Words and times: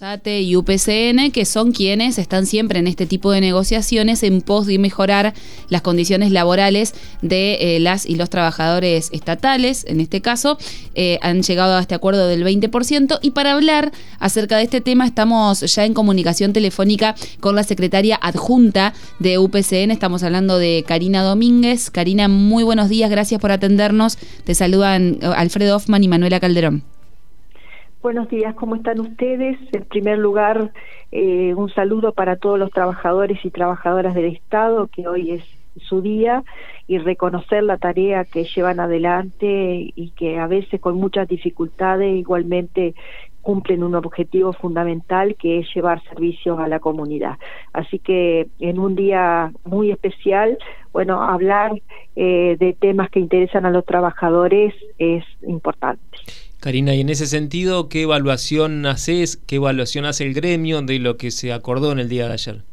SATE 0.00 0.40
y 0.40 0.56
UPCN, 0.56 1.30
que 1.30 1.44
son 1.44 1.72
quienes 1.72 2.16
están 2.16 2.46
siempre 2.46 2.78
en 2.78 2.86
este 2.86 3.04
tipo 3.04 3.32
de 3.32 3.42
negociaciones 3.42 4.22
en 4.22 4.40
pos 4.40 4.64
de 4.64 4.78
mejorar 4.78 5.34
las 5.68 5.82
condiciones 5.82 6.32
laborales 6.32 6.94
de 7.20 7.76
eh, 7.76 7.80
las 7.80 8.06
y 8.06 8.14
los 8.14 8.30
trabajadores 8.30 9.10
estatales, 9.12 9.84
en 9.86 10.00
este 10.00 10.22
caso, 10.22 10.56
eh, 10.94 11.18
han 11.20 11.42
llegado 11.42 11.76
a 11.76 11.80
este 11.82 11.94
acuerdo 11.94 12.28
del 12.28 12.42
20%. 12.42 13.18
Y 13.20 13.32
para 13.32 13.52
hablar 13.52 13.92
acerca 14.20 14.56
de 14.56 14.62
este 14.62 14.80
tema, 14.80 15.04
estamos 15.04 15.60
ya 15.60 15.84
en 15.84 15.92
comunicación 15.92 16.54
telefónica 16.54 17.14
con 17.40 17.54
la 17.54 17.62
secretaria 17.62 18.18
adjunta 18.22 18.94
de 19.18 19.36
UPCN. 19.36 19.90
Estamos 19.90 20.22
hablando 20.22 20.56
de 20.58 20.82
Karina 20.88 21.22
Domínguez. 21.22 21.90
Karina, 21.90 22.26
muy 22.26 22.64
buenos 22.64 22.88
días, 22.88 23.10
gracias 23.10 23.38
por 23.38 23.52
atendernos. 23.52 24.16
Te 24.44 24.54
saludan 24.54 25.18
eh, 25.20 25.26
Alfredo 25.36 25.76
Hoffman 25.76 26.02
y 26.02 26.08
Manuela 26.08 26.40
Calderón. 26.40 26.84
Buenos 28.02 28.30
días, 28.30 28.54
¿cómo 28.54 28.76
están 28.76 28.98
ustedes? 28.98 29.58
En 29.72 29.84
primer 29.84 30.16
lugar, 30.16 30.72
eh, 31.12 31.52
un 31.54 31.68
saludo 31.68 32.14
para 32.14 32.36
todos 32.36 32.58
los 32.58 32.70
trabajadores 32.70 33.44
y 33.44 33.50
trabajadoras 33.50 34.14
del 34.14 34.24
Estado, 34.24 34.86
que 34.86 35.06
hoy 35.06 35.32
es 35.32 35.44
su 35.82 36.00
día, 36.00 36.42
y 36.86 36.96
reconocer 36.96 37.62
la 37.62 37.76
tarea 37.76 38.24
que 38.24 38.44
llevan 38.44 38.80
adelante 38.80 39.92
y 39.94 40.12
que 40.16 40.38
a 40.38 40.46
veces 40.46 40.80
con 40.80 40.96
muchas 40.96 41.28
dificultades 41.28 42.16
igualmente 42.16 42.94
cumplen 43.42 43.82
un 43.82 43.94
objetivo 43.94 44.54
fundamental 44.54 45.36
que 45.36 45.58
es 45.58 45.66
llevar 45.74 46.02
servicios 46.04 46.58
a 46.58 46.68
la 46.68 46.80
comunidad. 46.80 47.36
Así 47.74 47.98
que 47.98 48.48
en 48.60 48.78
un 48.78 48.96
día 48.96 49.52
muy 49.64 49.90
especial, 49.90 50.56
bueno, 50.94 51.20
hablar 51.22 51.72
eh, 52.16 52.56
de 52.58 52.72
temas 52.72 53.10
que 53.10 53.20
interesan 53.20 53.66
a 53.66 53.70
los 53.70 53.84
trabajadores 53.84 54.72
es 54.96 55.22
importante. 55.42 56.00
Karina, 56.60 56.94
y 56.94 57.00
en 57.00 57.08
ese 57.08 57.26
sentido, 57.26 57.88
¿qué 57.88 58.02
evaluación 58.02 58.84
haces, 58.84 59.38
qué 59.46 59.56
evaluación 59.56 60.04
hace 60.04 60.24
el 60.24 60.34
gremio 60.34 60.82
de 60.82 60.98
lo 60.98 61.16
que 61.16 61.30
se 61.30 61.54
acordó 61.54 61.90
en 61.90 61.98
el 61.98 62.10
día 62.10 62.28
de 62.28 62.34
ayer? 62.34 62.64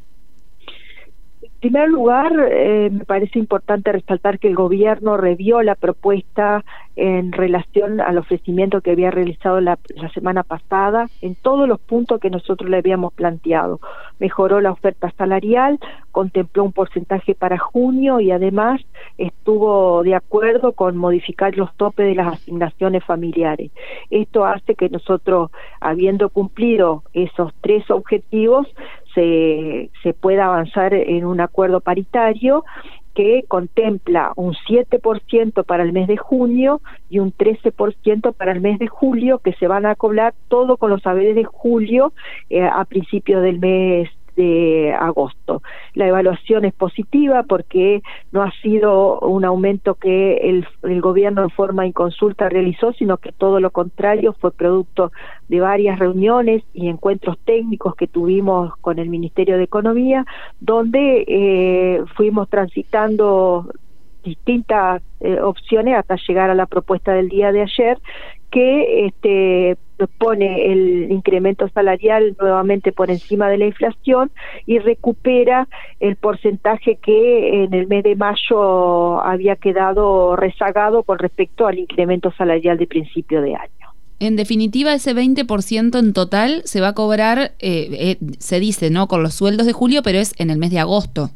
En 1.41 1.51
primer 1.59 1.89
lugar, 1.89 2.31
eh, 2.51 2.89
me 2.91 3.05
parece 3.05 3.37
importante 3.37 3.91
resaltar 3.91 4.39
que 4.39 4.47
el 4.47 4.55
gobierno 4.55 5.17
revió 5.17 5.61
la 5.61 5.75
propuesta 5.75 6.63
en 6.95 7.31
relación 7.31 8.01
al 8.01 8.17
ofrecimiento 8.17 8.81
que 8.81 8.91
había 8.91 9.11
realizado 9.11 9.61
la, 9.61 9.77
semana 10.15 10.41
pasada 10.41 11.07
en 11.21 11.35
todos 11.35 11.67
los 11.67 11.79
puntos 11.79 12.19
que 12.19 12.31
nosotros 12.31 12.69
le 12.69 12.77
habíamos 12.77 13.13
planteado. 13.13 13.79
Mejoró 14.19 14.61
la 14.61 14.71
oferta 14.71 15.11
salarial, 15.11 15.79
contempló 16.11 16.63
un 16.63 16.71
porcentaje 16.71 17.35
para 17.35 17.59
junio 17.59 18.19
y 18.19 18.31
además 18.31 18.81
estuvo 19.19 20.01
de 20.01 20.15
acuerdo 20.15 20.71
con 20.71 20.97
modificar 20.97 21.55
los 21.55 21.71
topes 21.75 22.07
de 22.07 22.15
las 22.15 22.33
asignaciones 22.33 23.03
familiares. 23.03 23.71
Esto 24.09 24.45
hace 24.45 24.73
que 24.73 24.89
nosotros, 24.89 25.51
habiendo 25.79 26.29
cumplido 26.29 27.03
esos 27.13 27.53
tres 27.61 27.89
objetivos, 27.91 28.67
se, 29.17 29.89
se 30.03 30.13
pueda 30.13 30.45
avanzar 30.45 30.93
en 30.93 31.25
un 31.25 31.41
acuerdo 31.41 31.81
paritario 31.81 32.63
que 33.15 33.45
contempla 33.47 34.31
un 34.35 34.53
7% 34.53 35.65
para 35.65 35.81
el 35.81 35.91
mes 35.91 36.07
de 36.07 36.17
junio 36.17 36.81
y 37.09 37.17
un 37.17 37.33
13% 37.33 38.31
para 38.35 38.51
el 38.51 38.61
mes 38.61 38.77
de 38.77 38.87
julio, 38.87 39.39
que 39.39 39.53
se 39.53 39.67
van 39.67 39.87
a 39.87 39.95
cobrar 39.95 40.35
todo 40.49 40.77
con 40.77 40.91
los 40.91 41.01
saberes 41.01 41.35
de 41.35 41.43
julio 41.43 42.13
eh, 42.51 42.61
a 42.61 42.85
principios 42.85 43.41
del 43.41 43.57
mes 43.57 44.07
de 44.37 44.93
agosto. 44.93 45.61
La 45.95 46.07
evaluación 46.07 46.63
es 46.63 46.73
positiva 46.73 47.43
porque 47.43 48.01
no 48.31 48.43
ha 48.43 48.51
sido 48.61 49.19
un 49.19 49.43
aumento 49.43 49.95
que 49.95 50.37
el, 50.49 50.65
el 50.83 51.01
gobierno 51.01 51.43
en 51.43 51.49
forma 51.49 51.87
inconsulta 51.87 52.47
realizó, 52.47 52.93
sino 52.93 53.17
que 53.17 53.31
todo 53.31 53.59
lo 53.59 53.71
contrario 53.71 54.33
fue 54.39 54.51
producto 54.51 55.11
de 55.49 55.59
varias 55.59 55.99
reuniones 55.99 56.63
y 56.73 56.87
encuentros 56.87 57.37
técnicos 57.45 57.95
que 57.95 58.07
tuvimos 58.07 58.77
con 58.77 58.99
el 58.99 59.09
Ministerio 59.09 59.57
de 59.57 59.63
Economía, 59.63 60.25
donde 60.59 61.25
eh, 61.27 62.03
fuimos 62.15 62.47
transitando 62.47 63.67
distintas 64.27 65.01
eh, 65.19 65.39
opciones 65.41 65.95
hasta 65.95 66.17
llegar 66.27 66.49
a 66.49 66.55
la 66.55 66.65
propuesta 66.65 67.13
del 67.13 67.29
día 67.29 67.51
de 67.51 67.61
ayer 67.61 67.97
que 68.51 69.07
este 69.07 69.77
pone 70.19 70.71
el 70.71 71.11
incremento 71.11 71.67
salarial 71.69 72.35
nuevamente 72.39 72.91
por 72.91 73.09
encima 73.09 73.49
de 73.49 73.57
la 73.57 73.65
inflación 73.65 74.29
y 74.65 74.77
recupera 74.79 75.67
el 75.99 76.15
porcentaje 76.15 76.97
que 76.97 77.63
en 77.63 77.73
el 77.73 77.87
mes 77.87 78.03
de 78.03 78.15
mayo 78.15 79.19
había 79.21 79.55
quedado 79.55 80.35
rezagado 80.35 81.03
con 81.03 81.17
respecto 81.17 81.65
al 81.65 81.79
incremento 81.79 82.31
salarial 82.37 82.77
de 82.77 82.85
principio 82.85 83.41
de 83.41 83.55
año. 83.55 83.71
En 84.19 84.35
definitiva, 84.35 84.93
ese 84.93 85.15
20% 85.15 85.99
en 85.99 86.13
total 86.13 86.61
se 86.65 86.81
va 86.81 86.89
a 86.89 86.93
cobrar, 86.93 87.39
eh, 87.39 87.57
eh, 87.59 88.17
se 88.39 88.59
dice, 88.59 88.89
¿no? 88.89 89.07
Con 89.07 89.21
los 89.21 89.33
sueldos 89.35 89.65
de 89.65 89.73
julio, 89.73 90.01
pero 90.03 90.17
es 90.17 90.33
en 90.39 90.49
el 90.49 90.57
mes 90.57 90.71
de 90.71 90.79
agosto. 90.79 91.29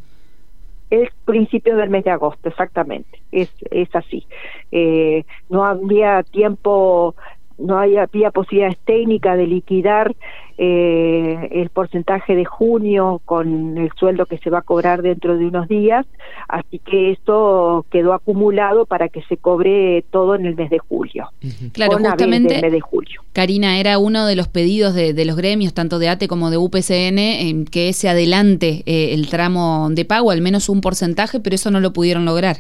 Es 0.91 1.09
principio 1.25 1.75
del 1.77 1.89
mes 1.89 2.03
de 2.03 2.11
agosto, 2.11 2.49
exactamente. 2.49 3.23
Es, 3.31 3.49
es 3.71 3.89
así. 3.95 4.27
Eh, 4.71 5.23
no 5.49 5.65
había 5.65 6.21
tiempo 6.21 7.15
no 7.61 7.77
había 7.77 8.07
posibilidades 8.31 8.77
técnicas 8.85 9.37
de 9.37 9.47
liquidar 9.47 10.15
eh, 10.63 11.49
el 11.53 11.69
porcentaje 11.69 12.35
de 12.35 12.45
junio 12.45 13.19
con 13.25 13.79
el 13.79 13.89
sueldo 13.97 14.27
que 14.27 14.37
se 14.37 14.51
va 14.51 14.59
a 14.59 14.61
cobrar 14.61 15.01
dentro 15.01 15.35
de 15.35 15.47
unos 15.47 15.67
días, 15.67 16.05
así 16.47 16.77
que 16.77 17.11
esto 17.11 17.83
quedó 17.89 18.13
acumulado 18.13 18.85
para 18.85 19.09
que 19.09 19.23
se 19.23 19.37
cobre 19.37 20.03
todo 20.11 20.35
en 20.35 20.45
el 20.45 20.55
mes 20.55 20.69
de 20.69 20.77
julio. 20.77 21.29
Claro, 21.71 21.97
justamente, 21.97 22.61
mes 22.61 22.71
de 22.71 22.79
julio. 22.79 23.21
Karina, 23.33 23.79
era 23.79 23.97
uno 23.97 24.27
de 24.27 24.35
los 24.35 24.49
pedidos 24.49 24.93
de, 24.93 25.25
los 25.25 25.35
gremios, 25.35 25.73
tanto 25.73 25.97
de 25.97 26.09
ATE 26.09 26.27
como 26.27 26.51
de 26.51 26.57
UPCN, 26.57 27.17
en 27.17 27.65
que 27.65 27.91
se 27.93 28.09
adelante 28.09 28.83
eh, 28.85 29.13
el 29.13 29.29
tramo 29.29 29.89
de 29.89 30.05
pago, 30.05 30.29
al 30.29 30.41
menos 30.41 30.69
un 30.69 30.81
porcentaje, 30.81 31.39
pero 31.39 31.55
eso 31.55 31.71
no 31.71 31.79
lo 31.79 31.91
pudieron 31.93 32.25
lograr. 32.25 32.57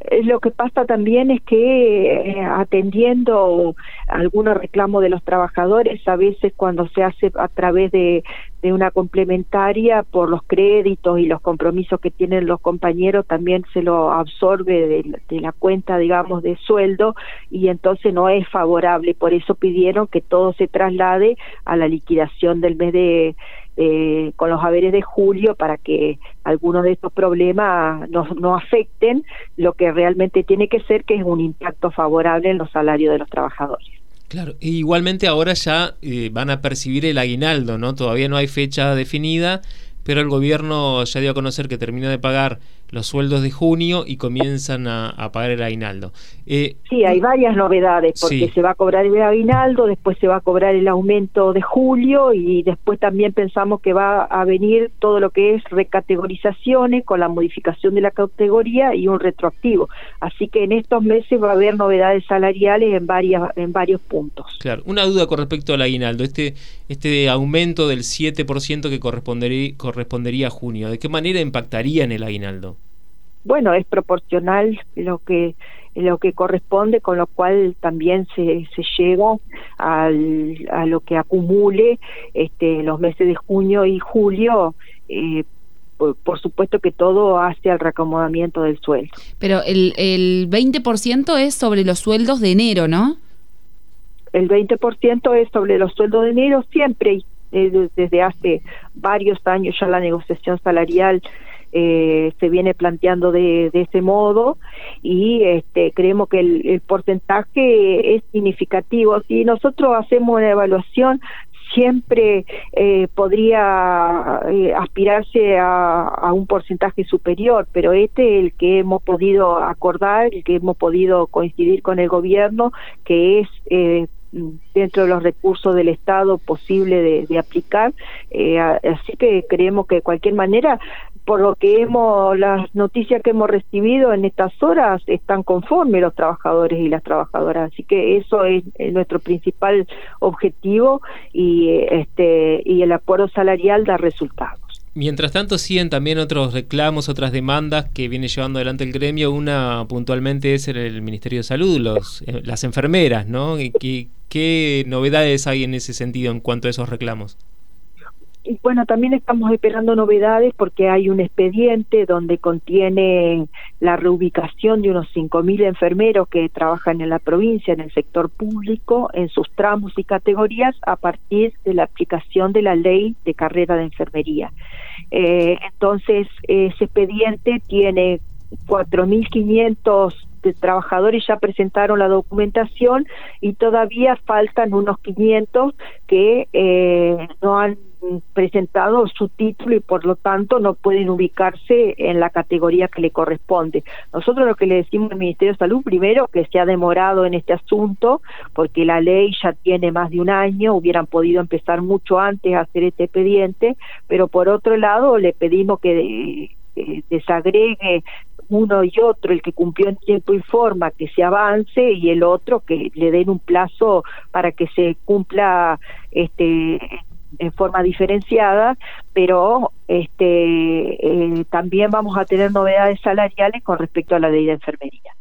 Eh, 0.00 0.22
lo 0.22 0.38
que 0.40 0.50
pasa 0.50 0.84
también 0.84 1.30
es 1.30 1.42
que 1.42 2.30
eh, 2.30 2.40
atendiendo 2.44 3.74
algunos 4.06 4.56
reclamos 4.56 5.02
de 5.02 5.08
los 5.08 5.22
trabajadores, 5.24 6.06
a 6.06 6.16
veces 6.16 6.52
cuando 6.56 6.88
se 6.88 7.02
hace 7.02 7.32
a 7.34 7.48
través 7.48 7.90
de, 7.90 8.22
de 8.62 8.72
una 8.72 8.90
complementaria 8.90 10.04
por 10.04 10.30
los 10.30 10.42
créditos 10.44 11.18
y 11.18 11.26
los 11.26 11.40
compromisos 11.40 12.00
que 12.00 12.10
tienen 12.10 12.46
los 12.46 12.60
compañeros, 12.60 13.26
también 13.26 13.64
se 13.72 13.82
lo 13.82 14.12
absorbe 14.12 14.86
de, 14.86 15.20
de 15.28 15.40
la 15.40 15.52
cuenta, 15.52 15.98
digamos, 15.98 16.42
de 16.42 16.56
sueldo 16.58 17.14
y 17.50 17.68
entonces 17.68 18.14
no 18.14 18.28
es 18.28 18.48
favorable. 18.48 19.14
Por 19.14 19.34
eso 19.34 19.56
pidieron 19.56 20.06
que 20.06 20.20
todo 20.20 20.52
se 20.52 20.68
traslade 20.68 21.36
a 21.64 21.76
la 21.76 21.88
liquidación 21.88 22.60
del 22.60 22.76
mes 22.76 22.92
de 22.92 23.36
eh, 23.80 24.32
con 24.34 24.50
los 24.50 24.60
haberes 24.64 24.90
de 24.90 25.02
julio 25.02 25.54
para 25.54 25.76
que 25.76 26.18
algunos 26.42 26.82
de 26.82 26.90
estos 26.90 27.12
problemas 27.12 28.10
no, 28.10 28.26
no 28.34 28.56
afecten 28.56 29.24
lo 29.56 29.74
que 29.74 29.92
realmente 29.92 30.42
tiene 30.42 30.68
que 30.68 30.80
ser, 30.80 31.04
que 31.04 31.14
es 31.14 31.22
un 31.22 31.40
impacto 31.40 31.92
favorable 31.92 32.50
en 32.50 32.58
los 32.58 32.72
salarios 32.72 33.12
de 33.12 33.18
los 33.18 33.30
trabajadores. 33.30 33.86
Claro, 34.26 34.54
e 34.60 34.68
igualmente 34.68 35.28
ahora 35.28 35.52
ya 35.54 35.94
eh, 36.02 36.28
van 36.32 36.50
a 36.50 36.60
percibir 36.60 37.06
el 37.06 37.18
aguinaldo, 37.18 37.78
¿no? 37.78 37.94
Todavía 37.94 38.28
no 38.28 38.36
hay 38.36 38.48
fecha 38.48 38.96
definida, 38.96 39.62
pero 40.02 40.20
el 40.20 40.28
gobierno 40.28 41.04
ya 41.04 41.20
dio 41.20 41.30
a 41.30 41.34
conocer 41.34 41.68
que 41.68 41.78
termina 41.78 42.10
de 42.10 42.18
pagar 42.18 42.58
los 42.90 43.06
sueldos 43.06 43.42
de 43.42 43.50
junio 43.50 44.04
y 44.06 44.16
comienzan 44.16 44.86
a, 44.86 45.30
pagar 45.32 45.50
el 45.50 45.62
aguinaldo. 45.62 46.12
Eh, 46.46 46.76
sí, 46.88 47.04
hay 47.04 47.20
varias 47.20 47.54
novedades, 47.54 48.18
porque 48.20 48.50
se 48.54 48.62
va 48.62 48.70
a 48.70 48.74
cobrar 48.74 49.04
el 49.04 49.20
aguinaldo, 49.20 49.86
después 49.86 50.16
se 50.18 50.26
va 50.26 50.36
a 50.36 50.40
cobrar 50.40 50.74
el 50.74 50.88
aumento 50.88 51.52
de 51.52 51.60
julio 51.60 52.32
y 52.32 52.62
después 52.62 52.98
también 52.98 53.32
pensamos 53.32 53.80
que 53.82 53.92
va 53.92 54.24
a 54.24 54.44
venir 54.44 54.90
todo 54.98 55.20
lo 55.20 55.30
que 55.30 55.54
es 55.54 55.64
recategorizaciones 55.64 57.04
con 57.04 57.20
la 57.20 57.28
modificación 57.28 57.94
de 57.94 58.00
la 58.00 58.10
categoría 58.10 58.94
y 58.94 59.06
un 59.08 59.20
retroactivo. 59.20 59.88
Así 60.20 60.48
que 60.48 60.64
en 60.64 60.72
estos 60.72 61.02
meses 61.02 61.42
va 61.42 61.50
a 61.50 61.52
haber 61.52 61.76
novedades 61.76 62.24
salariales 62.26 62.94
en, 62.94 63.06
varias, 63.06 63.50
en 63.56 63.72
varios 63.72 64.00
puntos. 64.00 64.46
Claro, 64.60 64.82
una 64.86 65.04
duda 65.04 65.26
con 65.26 65.38
respecto 65.38 65.74
al 65.74 65.82
aguinaldo, 65.82 66.24
este, 66.24 66.54
este 66.88 67.28
aumento 67.28 67.86
del 67.86 68.00
7% 68.00 68.88
que 68.88 69.00
correspondería, 69.00 69.74
correspondería 69.76 70.46
a 70.46 70.50
junio, 70.50 70.88
¿de 70.88 70.98
qué 70.98 71.10
manera 71.10 71.40
impactaría 71.40 72.04
en 72.04 72.12
el 72.12 72.22
aguinaldo? 72.22 72.77
Bueno, 73.44 73.74
es 73.74 73.86
proporcional 73.86 74.80
lo 74.94 75.18
que 75.18 75.54
lo 75.94 76.18
que 76.18 76.32
corresponde, 76.32 77.00
con 77.00 77.18
lo 77.18 77.26
cual 77.26 77.74
también 77.80 78.28
se, 78.36 78.68
se 78.76 78.82
llega 78.96 79.34
al, 79.78 80.68
a 80.70 80.86
lo 80.86 81.00
que 81.00 81.16
acumule 81.16 81.98
este, 82.34 82.84
los 82.84 83.00
meses 83.00 83.26
de 83.26 83.34
junio 83.34 83.84
y 83.84 83.98
julio. 83.98 84.74
Eh, 85.08 85.44
por, 85.96 86.38
supuesto 86.38 86.78
que 86.78 86.92
todo 86.92 87.40
hace 87.40 87.70
al 87.70 87.80
reacomodamiento 87.80 88.62
del 88.62 88.78
sueldo. 88.78 89.10
Pero 89.40 89.62
el, 89.64 89.92
el 89.96 90.48
20% 90.48 91.36
es 91.40 91.56
sobre 91.56 91.84
los 91.84 91.98
sueldos 91.98 92.40
de 92.40 92.52
enero, 92.52 92.86
¿no? 92.86 93.16
El 94.32 94.48
20% 94.48 95.36
es 95.36 95.48
sobre 95.50 95.76
los 95.78 95.92
sueldos 95.94 96.22
de 96.24 96.30
enero 96.30 96.64
siempre, 96.70 97.22
eh, 97.50 97.88
desde 97.96 98.22
hace 98.22 98.62
varios 98.94 99.44
años 99.46 99.74
ya 99.80 99.88
la 99.88 99.98
negociación 99.98 100.60
salarial 100.62 101.20
eh, 101.72 102.32
se 102.38 102.48
viene 102.48 102.74
planteando 102.74 103.32
de, 103.32 103.70
de, 103.72 103.82
ese 103.82 104.02
modo 104.02 104.58
y 105.02 105.42
este, 105.44 105.92
creemos 105.92 106.28
que 106.28 106.40
el, 106.40 106.66
el 106.66 106.80
porcentaje 106.80 108.16
es 108.16 108.22
significativo. 108.32 109.20
Si 109.28 109.44
nosotros 109.44 109.94
hacemos 109.96 110.36
una 110.36 110.50
evaluación, 110.50 111.20
siempre 111.74 112.44
eh, 112.72 113.08
podría 113.14 114.40
eh, 114.50 114.72
aspirarse 114.74 115.58
a, 115.58 116.32
un 116.32 116.46
porcentaje 116.46 117.04
superior, 117.04 117.66
pero 117.72 117.92
este 117.92 118.38
es 118.38 118.44
el 118.44 118.52
que 118.52 118.80
hemos 118.80 119.02
podido 119.02 119.58
acordar, 119.58 120.28
el 120.32 120.44
que 120.44 120.56
hemos 120.56 120.76
podido 120.76 121.26
coincidir 121.26 121.82
con 121.82 121.98
el 121.98 122.08
gobierno, 122.08 122.72
que 123.04 123.40
es 123.40 123.48
eh, 123.70 124.06
dentro 124.74 125.04
de 125.04 125.08
los 125.08 125.22
recursos 125.22 125.74
del 125.74 125.88
Estado 125.88 126.38
posible 126.38 127.26
de, 127.28 127.38
aplicar. 127.38 127.92
así 128.84 129.16
que 129.18 129.44
creemos 129.48 129.86
que 129.86 129.96
de 129.96 130.02
cualquier 130.02 130.34
manera 130.34 130.78
por 131.28 131.40
lo 131.42 131.56
que 131.56 131.82
hemos, 131.82 132.38
las 132.38 132.74
noticias 132.74 133.20
que 133.22 133.30
hemos 133.30 133.50
recibido 133.50 134.14
en 134.14 134.24
estas 134.24 134.62
horas 134.62 135.02
están 135.06 135.42
conformes 135.42 136.00
los 136.00 136.14
trabajadores 136.14 136.78
y 136.78 136.88
las 136.88 137.02
trabajadoras, 137.02 137.70
así 137.70 137.82
que 137.82 138.16
eso 138.16 138.44
es, 138.44 138.64
nuestro 138.94 139.18
principal 139.18 139.86
objetivo 140.20 141.02
y 141.34 141.84
este 141.90 142.62
y 142.64 142.80
el 142.80 142.92
acuerdo 142.92 143.28
salarial 143.28 143.84
da 143.84 143.98
resultados. 143.98 144.67
Mientras 144.98 145.30
tanto 145.30 145.58
siguen 145.58 145.90
también 145.90 146.18
otros 146.18 146.52
reclamos, 146.52 147.08
otras 147.08 147.30
demandas 147.30 147.86
que 147.94 148.08
viene 148.08 148.26
llevando 148.26 148.58
adelante 148.58 148.82
el 148.82 148.90
gremio. 148.90 149.30
Una 149.30 149.86
puntualmente 149.88 150.54
es 150.54 150.66
el 150.66 151.02
Ministerio 151.02 151.38
de 151.38 151.44
Salud, 151.44 151.78
los, 151.78 152.22
eh, 152.22 152.42
las 152.42 152.64
enfermeras, 152.64 153.28
¿no? 153.28 153.58
¿Qué, 153.78 154.08
¿Qué 154.28 154.82
novedades 154.88 155.46
hay 155.46 155.62
en 155.62 155.74
ese 155.74 155.94
sentido 155.94 156.32
en 156.32 156.40
cuanto 156.40 156.66
a 156.66 156.72
esos 156.72 156.88
reclamos? 156.88 157.36
Y 158.48 158.58
bueno, 158.62 158.86
también 158.86 159.12
estamos 159.12 159.52
esperando 159.52 159.94
novedades 159.94 160.54
porque 160.56 160.88
hay 160.88 161.10
un 161.10 161.20
expediente 161.20 162.06
donde 162.06 162.38
contiene 162.38 163.46
la 163.78 163.96
reubicación 163.96 164.80
de 164.80 164.90
unos 164.90 165.06
5.000 165.14 165.66
enfermeros 165.66 166.28
que 166.28 166.48
trabajan 166.48 167.02
en 167.02 167.10
la 167.10 167.18
provincia, 167.18 167.74
en 167.74 167.80
el 167.80 167.92
sector 167.92 168.30
público, 168.30 169.10
en 169.12 169.28
sus 169.28 169.50
tramos 169.50 169.92
y 169.98 170.04
categorías 170.04 170.74
a 170.86 170.96
partir 170.96 171.52
de 171.66 171.74
la 171.74 171.82
aplicación 171.82 172.54
de 172.54 172.62
la 172.62 172.74
ley 172.74 173.14
de 173.26 173.34
carrera 173.34 173.76
de 173.76 173.84
enfermería. 173.84 174.50
Eh, 175.10 175.58
entonces, 175.70 176.26
ese 176.44 176.84
expediente 176.84 177.60
tiene 177.68 178.20
4.500 178.66 180.14
trabajadores 180.60 181.24
ya 181.26 181.36
presentaron 181.36 181.98
la 181.98 182.08
documentación 182.08 183.06
y 183.42 183.52
todavía 183.52 184.16
faltan 184.24 184.72
unos 184.72 184.98
500 185.00 185.74
que 186.06 186.48
eh, 186.54 187.28
no 187.42 187.58
han 187.58 187.76
presentado 188.32 189.06
su 189.08 189.28
título 189.28 189.76
y 189.76 189.80
por 189.80 190.04
lo 190.04 190.16
tanto 190.16 190.58
no 190.60 190.74
pueden 190.74 191.10
ubicarse 191.10 191.94
en 191.98 192.20
la 192.20 192.30
categoría 192.30 192.88
que 192.88 193.00
le 193.00 193.10
corresponde. 193.10 193.84
Nosotros 194.12 194.46
lo 194.46 194.54
que 194.54 194.66
le 194.66 194.76
decimos 194.76 195.12
al 195.12 195.18
Ministerio 195.18 195.52
de 195.52 195.58
Salud, 195.58 195.82
primero, 195.82 196.28
que 196.28 196.46
se 196.46 196.58
ha 196.58 196.66
demorado 196.66 197.26
en 197.26 197.34
este 197.34 197.52
asunto, 197.52 198.22
porque 198.54 198.84
la 198.84 199.00
ley 199.00 199.32
ya 199.42 199.52
tiene 199.52 199.92
más 199.92 200.10
de 200.10 200.20
un 200.20 200.30
año, 200.30 200.74
hubieran 200.74 201.06
podido 201.06 201.40
empezar 201.40 201.82
mucho 201.82 202.18
antes 202.18 202.54
a 202.54 202.60
hacer 202.60 202.84
este 202.84 203.04
expediente, 203.04 203.76
pero 204.06 204.28
por 204.28 204.48
otro 204.48 204.76
lado 204.76 205.18
le 205.18 205.32
pedimos 205.32 205.80
que 205.80 206.50
eh, 206.76 207.02
desagregue 207.10 208.02
uno 208.50 208.82
y 208.82 208.92
otro, 209.02 209.32
el 209.32 209.42
que 209.42 209.52
cumplió 209.52 209.88
en 209.88 209.96
tiempo 209.96 210.32
y 210.32 210.40
forma, 210.40 210.90
que 210.90 211.08
se 211.08 211.22
avance 211.22 211.92
y 211.92 212.10
el 212.10 212.22
otro 212.22 212.60
que 212.60 212.90
le 212.94 213.10
den 213.10 213.28
un 213.28 213.38
plazo 213.38 214.04
para 214.30 214.52
que 214.52 214.66
se 214.68 214.96
cumpla 215.04 215.78
este 216.10 216.78
en 217.38 217.52
forma 217.52 217.82
diferenciada, 217.82 218.76
pero 219.12 219.72
este 219.86 220.94
eh, 221.06 221.44
también 221.50 221.90
vamos 221.90 222.16
a 222.16 222.24
tener 222.24 222.52
novedades 222.52 223.00
salariales 223.00 223.62
con 223.62 223.78
respecto 223.78 224.16
a 224.16 224.18
la 224.18 224.30
ley 224.30 224.46
de 224.46 224.52
enfermería. 224.52 225.12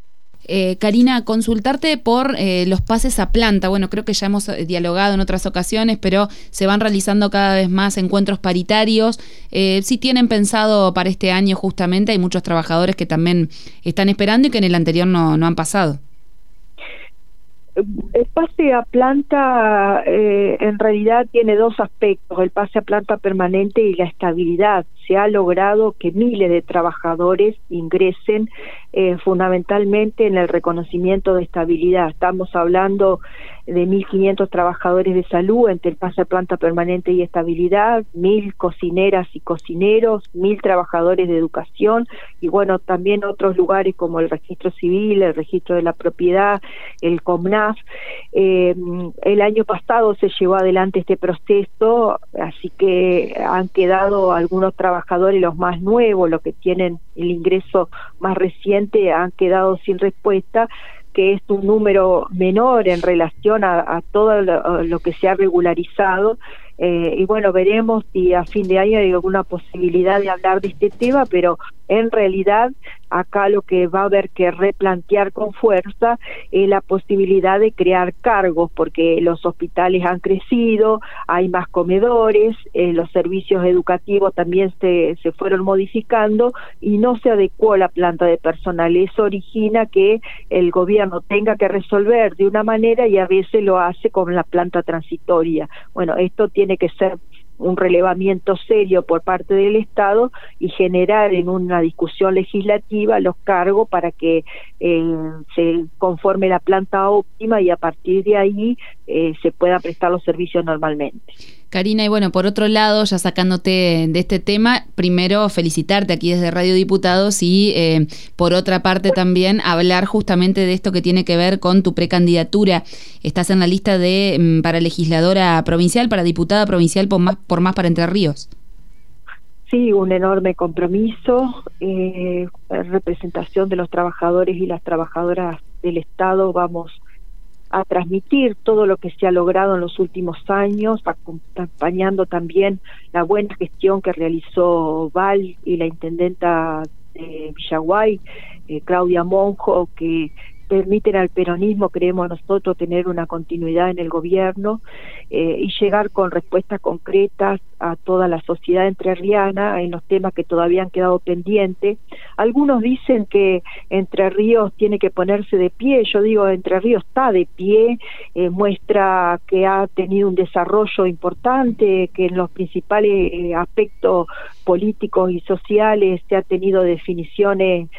Eh, 0.48 0.78
Karina, 0.78 1.25
consultarte 1.25 1.98
por 1.98 2.36
eh, 2.38 2.66
los 2.68 2.81
pases 2.81 3.19
a 3.19 3.31
planta. 3.31 3.68
Bueno, 3.68 3.90
creo 3.90 4.06
que 4.06 4.14
ya 4.14 4.28
hemos 4.28 4.48
eh, 4.48 4.66
dialogado 4.66 5.14
en 5.14 5.19
otras 5.19 5.46
ocasiones, 5.46 5.98
pero 5.98 6.30
se 6.52 6.68
van 6.68 6.80
realizando 6.80 7.30
cada 7.30 7.56
vez 7.56 7.69
más 7.69 7.98
encuentros 7.98 8.40
paritarios. 8.40 9.19
si 9.52 9.98
tienen 9.98 10.28
pensado 10.28 10.94
para 10.94 11.10
este 11.10 11.31
año 11.31 11.56
justamente, 11.56 12.12
hay 12.12 12.19
muchos 12.19 12.44
trabajadores 12.44 12.96
que 12.96 13.06
también 13.06 13.50
están 13.84 14.10
esperando 14.10 14.48
y 14.48 14.52
que 14.52 14.58
en 14.60 14.64
el 14.64 14.75
anterior 14.75 15.08
no, 15.08 15.38
no 15.38 15.46
han 15.46 15.56
pasado. 15.56 16.00
El 17.78 18.26
pase 18.34 18.74
a 18.74 18.82
planta 18.82 20.04
en 20.06 20.80
realidad 20.80 21.28
tiene 21.32 21.56
dos 21.56 21.80
aspectos, 21.80 22.40
el 22.40 22.50
pase 22.50 22.80
a 22.80 22.82
planta 22.82 23.18
permanente 23.18 23.82
y 23.82 23.94
la 23.94 24.06
estabilidad 24.06 24.86
se 25.07 25.18
ha 25.18 25.27
logrado 25.27 25.95
que 25.98 26.12
miles 26.12 26.50
de 26.50 26.62
trabajadores 26.62 27.56
ingresen 27.69 28.50
eh, 28.94 29.18
fundamentalmente 29.24 30.27
en 30.27 30.38
el 30.38 30.48
reconocimiento 30.48 31.36
de 31.36 31.44
estabilidad. 31.44 32.09
Estamos 32.09 32.56
hablando 32.56 33.19
de 33.65 33.86
1.500 33.86 34.50
trabajadores 34.50 35.13
de 35.13 35.24
salud 35.25 35.69
entre 35.69 35.92
el 35.92 35.98
pase 35.98 36.25
planta 36.25 36.57
permanente 36.57 37.12
y 37.12 37.21
estabilidad, 37.21 38.06
1.000 38.15 38.56
cocineras 38.56 39.27
y 39.33 39.42
cocineros, 39.42 40.24
1.000 40.33 40.62
trabajadores 40.62 41.27
de 41.27 41.38
educación 41.38 42.07
y 42.39 42.48
bueno, 42.48 42.80
también 42.80 43.25
otros 43.25 43.57
lugares 43.57 43.94
como 43.95 44.19
el 44.19 44.30
registro 44.30 44.71
civil, 44.71 45.21
el 45.21 45.36
registro 45.36 45.75
de 45.75 45.81
la 45.83 45.94
propiedad, 45.94 46.62
el 47.01 47.21
COMNAF. 47.21 47.77
Eh, 48.31 48.74
el 49.21 49.42
año 49.42 49.65
pasado 49.65 50.15
se 50.15 50.30
llevó 50.39 50.56
adelante 50.56 51.00
este 51.00 51.18
proceso, 51.18 52.19
así 52.39 52.69
que 52.77 53.36
han 53.38 53.68
quedado 53.68 54.31
algunos 54.31 54.74
trabajadores 54.75 54.97
trabajadores, 54.98 55.42
los 55.42 55.56
más 55.56 55.82
nuevos, 55.82 56.30
los 56.30 56.42
que 56.42 56.54
tienen 56.54 57.00
el 57.16 57.32
ingreso 57.32 57.90
más 58.20 58.36
reciente, 58.36 59.12
han 59.12 59.32
quedado 59.32 59.78
sin 59.78 60.00
respuesta 60.00 60.68
que 61.14 61.34
es 61.34 61.42
un 61.48 61.66
número 61.66 62.28
menor 62.30 62.88
en 62.88 63.02
relación 63.02 63.64
a, 63.64 64.04
todo 64.12 64.40
lo, 64.44 65.00
que 65.00 65.14
se 65.14 65.28
ha 65.28 65.34
regularizado. 65.34 66.38
Eh, 66.78 67.16
y 67.18 67.26
bueno, 67.26 67.52
veremos 67.52 68.06
si 68.14 68.34
a 68.34 68.44
fin 68.44 68.68
de 68.68 68.80
año 68.80 69.00
hay 69.00 69.12
alguna 69.12 69.44
posibilidad 69.44 70.22
de 70.22 70.30
hablar 70.30 70.62
de 70.62 70.70
este 70.70 70.90
tema, 70.90 71.26
pero 71.26 71.58
en 71.88 72.12
realidad 72.12 72.72
acá 73.10 73.48
lo 73.48 73.62
que 73.62 73.88
va 73.88 74.02
a 74.02 74.06
haber 74.06 74.30
que 74.30 74.52
replantear 74.52 75.32
con 75.32 75.54
fuerza 75.54 76.20
es 76.52 76.68
la 76.68 76.82
posibilidad 76.82 77.60
de 77.60 77.72
crear 77.72 78.14
cargos, 78.14 78.70
porque 78.76 79.22
los 79.22 79.46
hospitales 79.46 80.06
han 80.06 80.20
crecido, 80.20 81.00
hay 81.28 81.48
más 81.48 81.68
comedores, 81.70 82.58
eh, 82.74 82.92
los 82.92 83.10
servicios 83.12 83.64
educativos 83.66 84.34
también 84.34 84.74
se, 84.82 85.16
se 85.24 85.32
fueron 85.32 85.64
modificando 85.64 86.52
y 86.82 86.98
no 86.98 87.18
se 87.20 87.30
adecuó 87.30 87.78
la 87.78 87.88
planta 87.88 88.26
de 88.26 88.38
personal. 88.38 88.96
Eso 88.98 89.24
origina 89.24 89.86
que 89.86 90.20
el 90.50 90.72
gobierno 90.72 91.22
tenga 91.22 91.56
que 91.56 91.70
resolver 91.70 92.36
de 92.36 92.48
una 92.48 92.64
manera 92.64 93.08
y 93.08 93.18
a 93.18 93.28
veces 93.28 93.64
lo 93.64 93.80
hace 93.80 94.10
con 94.10 94.36
la 94.36 94.44
planta 94.44 94.84
transitoria. 94.84 95.70
Bueno, 95.94 96.18
esto 96.18 96.50
tiene 96.50 96.67
que 96.75 96.90
ser 96.90 97.18
un 97.58 97.75
relevamiento 97.75 98.56
serio 98.56 99.04
por 99.04 99.21
parte 99.21 99.54
del 99.54 99.76
Estado 99.78 100.31
y 100.59 100.69
generar 100.69 101.33
en 101.33 101.50
una 101.50 101.81
discusión 101.81 102.36
legislativa 102.36 103.19
los 103.19 103.36
cargos 103.44 103.90
para 103.90 104.12
que 104.12 104.44
eh, 104.80 105.04
se 105.56 105.86
conforme 105.97 106.50
la 106.50 106.59
planta 106.59 107.09
óptima 107.09 107.62
y 107.62 107.69
a 107.69 107.78
partir 107.78 108.24
de 108.24 108.38
ahí 108.38 108.78
eh, 109.07 109.33
se 109.42 109.52
puedan 109.52 109.81
prestar 109.81 110.12
los 110.12 110.24
servicios 110.24 110.64
normalmente. 110.66 111.33
Karina, 111.69 112.06
y 112.06 112.07
bueno, 112.07 112.31
por 112.31 112.45
otro 112.45 112.68
lado, 112.68 113.04
ya 113.04 113.18
sacándote 113.18 114.07
de 114.07 114.19
este 114.19 114.40
tema, 114.40 114.86
primero 114.95 115.50
felicitarte 115.50 116.14
aquí 116.14 116.31
desde 116.31 116.50
Radio 116.50 116.74
Diputados 116.74 117.44
y 117.44 117.74
eh, 117.76 118.07
por 118.38 118.54
otra 118.54 118.81
parte 118.81 119.12
también 119.12 119.59
hablar 119.66 120.06
justamente 120.06 120.62
de 120.62 120.71
esto 120.74 120.94
que 120.94 121.02
tiene 121.02 121.26
que 121.26 121.36
ver 121.36 121.59
con 121.59 121.83
tu 121.83 121.94
precandidatura. 121.94 122.83
Estás 123.21 123.50
en 123.50 123.59
la 123.59 123.68
lista 123.68 123.97
de 123.97 124.38
mm, 124.40 124.62
para 124.62 124.80
legisladora 124.80 125.62
provincial, 125.66 126.07
para 126.07 126.24
diputada 126.24 126.66
provincial 126.66 127.09
por 127.09 127.19
más, 127.19 127.36
por 127.36 127.59
más 127.59 127.76
para 127.76 127.90
Entre 127.90 128.07
Ríos. 128.07 128.50
Sí, 129.69 129.92
un 129.92 130.14
enorme 130.14 130.56
compromiso, 130.56 131.64
eh, 131.81 132.47
representación 132.69 133.68
de 133.68 133.76
los 133.76 133.90
trabajadores 133.90 134.56
y 134.56 134.66
las 134.66 134.81
trabajadoras 134.81 135.59
del 135.83 135.97
Estado. 135.97 136.54
Vamos 136.54 137.02
a 137.69 137.83
transmitir 137.83 138.56
todo 138.64 138.86
lo 138.86 138.97
que 138.97 139.12
se 139.12 139.28
ha 139.28 139.31
logrado 139.31 139.76
en 139.76 139.81
los 139.81 140.00
últimos 140.00 140.38
años, 140.50 141.02
acompañando 141.06 142.26
también 142.26 142.80
la 143.12 143.24
buena 143.24 143.56
gestión 143.56 144.02
que 144.02 144.14
realizó 144.14 145.09
Val 145.14 145.57
y 145.64 145.78
la 145.78 145.86
intendenta 145.86 146.83
de 147.14 147.54
Villaguay, 147.56 148.21
eh, 148.68 148.81
Claudia 148.81 149.24
Monjo, 149.24 149.90
que 149.95 150.31
permiten 150.68 151.16
al 151.16 151.30
peronismo, 151.30 151.90
creemos 151.90 152.30
nosotros, 152.30 152.78
tener 152.78 153.07
una 153.07 153.26
continuidad 153.26 153.90
en 153.90 154.00
el 154.00 154.09
gobierno 154.09 154.81
eh, 155.30 155.57
y 155.59 155.71
llegar 155.80 156.09
con 156.12 156.31
respuestas 156.31 156.80
concretas 156.80 157.59
a 157.80 157.95
toda 157.95 158.28
la 158.28 158.42
sociedad 158.42 158.88
entrerriana 158.88 159.81
en 159.81 159.92
los 159.92 160.04
temas 160.04 160.33
que 160.33 160.44
todavía 160.44 160.83
han 160.83 160.90
quedado 160.90 161.19
pendientes. 161.19 161.97
Algunos 162.36 162.81
dicen 162.81 163.26
que 163.26 163.62
Entre 163.90 164.30
Ríos 164.30 164.74
tiene 164.74 165.00
que 165.00 165.09
ponerse 165.09 165.57
de 165.57 165.69
pie, 165.69 166.04
yo 166.12 166.21
digo 166.21 166.47
Entre 166.47 166.80
Ríos 166.80 167.04
está 167.06 167.31
de 167.31 167.47
pie, 167.56 168.00
eh, 168.36 168.50
muestra 168.50 169.40
que 169.47 169.66
ha 169.66 169.88
tenido 169.88 170.28
un 170.28 170.36
desarrollo 170.36 171.06
importante, 171.06 172.09
que 172.14 172.26
en 172.26 172.38
los 172.38 172.50
principales 172.50 173.31
eh, 173.31 173.56
aspectos 173.56 174.28
políticos 174.64 175.31
y 175.31 175.40
sociales 175.42 176.21
se 176.28 176.36
ha 176.36 176.42
tenido 176.42 176.83
definiciones 176.83 177.90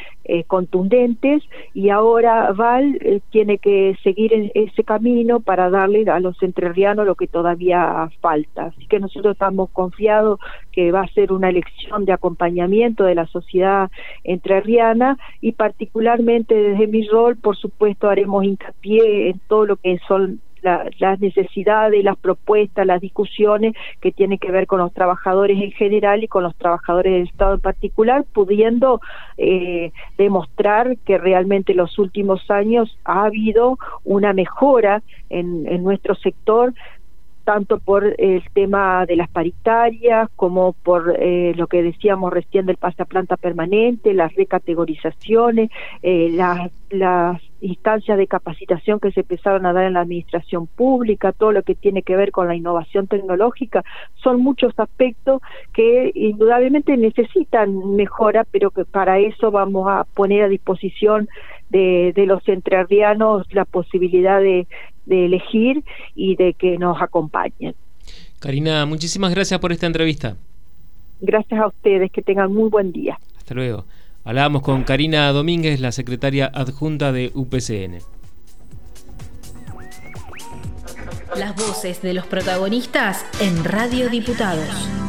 contundentes 0.45 1.41
y 1.73 1.89
ahora 1.89 2.51
Eh, 2.61 3.21
tiene 3.29 3.57
que 3.57 3.95
seguir 4.03 4.33
en 4.33 4.51
ese 4.53 4.83
camino 4.83 5.39
para 5.39 5.69
darle 5.69 6.09
a 6.09 6.19
los 6.19 6.41
entrerrianos 6.43 7.05
lo 7.05 7.15
que 7.15 7.27
todavía 7.27 8.09
falta. 8.19 8.65
Así 8.65 8.85
que 8.87 8.99
nosotros 8.99 9.33
estamos 9.33 9.69
confiados 9.69 10.39
que 10.73 10.91
va 10.91 11.01
a 11.01 11.13
ser 11.13 11.31
una 11.31 11.49
elección 11.49 12.03
de 12.03 12.11
acompañamiento 12.11 13.05
de 13.05 13.15
la 13.15 13.27
sociedad 13.27 13.89
entrerriana 14.25 15.17
y 15.39 15.53
particularmente 15.53 16.53
desde 16.53 16.87
mi 16.87 17.07
rol, 17.07 17.37
por 17.37 17.55
supuesto, 17.55 18.09
haremos 18.09 18.43
hincapié 18.43 19.29
en 19.29 19.39
todo 19.47 19.65
lo 19.65 19.77
que 19.77 19.97
son 20.05 20.41
las 20.61 21.19
necesidades, 21.19 22.03
las 22.03 22.17
propuestas, 22.17 22.85
las 22.85 23.01
discusiones 23.01 23.73
que 24.01 24.11
tienen 24.11 24.37
que 24.37 24.51
ver 24.51 24.67
con 24.67 24.79
los 24.79 24.93
trabajadores 24.93 25.61
en 25.61 25.71
general 25.71 26.23
y 26.23 26.27
con 26.27 26.43
los 26.43 26.55
trabajadores 26.55 27.13
del 27.13 27.23
Estado 27.23 27.55
en 27.55 27.61
particular, 27.61 28.25
pudiendo 28.33 29.01
eh, 29.37 29.91
demostrar 30.17 30.97
que 31.05 31.17
realmente 31.17 31.71
en 31.71 31.77
los 31.77 31.97
últimos 31.99 32.49
años 32.49 32.97
ha 33.05 33.25
habido 33.25 33.77
una 34.03 34.33
mejora 34.33 35.01
en, 35.29 35.83
nuestro 35.83 36.15
sector 36.15 36.73
tanto 37.43 37.79
por 37.79 38.15
el 38.19 38.43
tema 38.53 39.05
de 39.05 39.15
las 39.15 39.29
paritarias 39.29 40.29
como 40.35 40.73
por 40.73 41.15
eh, 41.19 41.53
lo 41.55 41.65
que 41.67 41.81
decíamos 41.81 42.31
recién 42.31 42.67
del 42.67 42.77
pasaplanta 42.77 43.37
permanente, 43.37 44.13
las 44.13 44.35
recategorizaciones, 44.35 45.71
eh, 46.03 46.29
las, 46.31 46.69
las 46.91 47.41
instancias 47.61 48.17
de 48.17 48.27
capacitación 48.27 48.99
que 48.99 49.11
se 49.11 49.21
empezaron 49.21 49.65
a 49.65 49.73
dar 49.73 49.85
en 49.85 49.93
la 49.93 50.01
administración 50.01 50.67
pública, 50.67 51.31
todo 51.31 51.51
lo 51.51 51.63
que 51.63 51.75
tiene 51.75 52.03
que 52.03 52.15
ver 52.15 52.31
con 52.31 52.47
la 52.47 52.55
innovación 52.55 53.07
tecnológica, 53.07 53.83
son 54.23 54.41
muchos 54.41 54.73
aspectos 54.77 55.41
que 55.73 56.11
indudablemente 56.15 56.95
necesitan 56.97 57.95
mejora, 57.95 58.45
pero 58.49 58.71
que 58.71 58.85
para 58.85 59.19
eso 59.19 59.51
vamos 59.51 59.87
a 59.89 60.05
poner 60.05 60.43
a 60.43 60.47
disposición 60.47 61.27
de, 61.69 62.13
de 62.15 62.25
los 62.25 62.47
entrerrianos 62.47 63.45
la 63.53 63.65
posibilidad 63.65 64.39
de, 64.39 64.67
de 65.05 65.25
elegir 65.25 65.83
y 66.15 66.35
de 66.35 66.53
que 66.53 66.77
nos 66.77 67.01
acompañen. 67.01 67.75
Karina, 68.39 68.85
muchísimas 68.85 69.31
gracias 69.31 69.59
por 69.59 69.71
esta 69.71 69.85
entrevista. 69.85 70.37
Gracias 71.19 71.59
a 71.59 71.67
ustedes, 71.67 72.11
que 72.11 72.21
tengan 72.21 72.53
muy 72.53 72.69
buen 72.69 72.93
día. 72.93 73.19
Hasta 73.37 73.53
luego. 73.53 73.83
Hablábamos 74.23 74.61
con 74.61 74.83
Karina 74.83 75.31
Domínguez, 75.31 75.79
la 75.79 75.91
secretaria 75.91 76.51
adjunta 76.53 77.11
de 77.11 77.31
UPCN. 77.33 77.99
Las 81.35 81.55
voces 81.55 82.01
de 82.01 82.13
los 82.13 82.25
protagonistas 82.25 83.25
en 83.39 83.63
Radio 83.63 84.09
Diputados. 84.09 85.08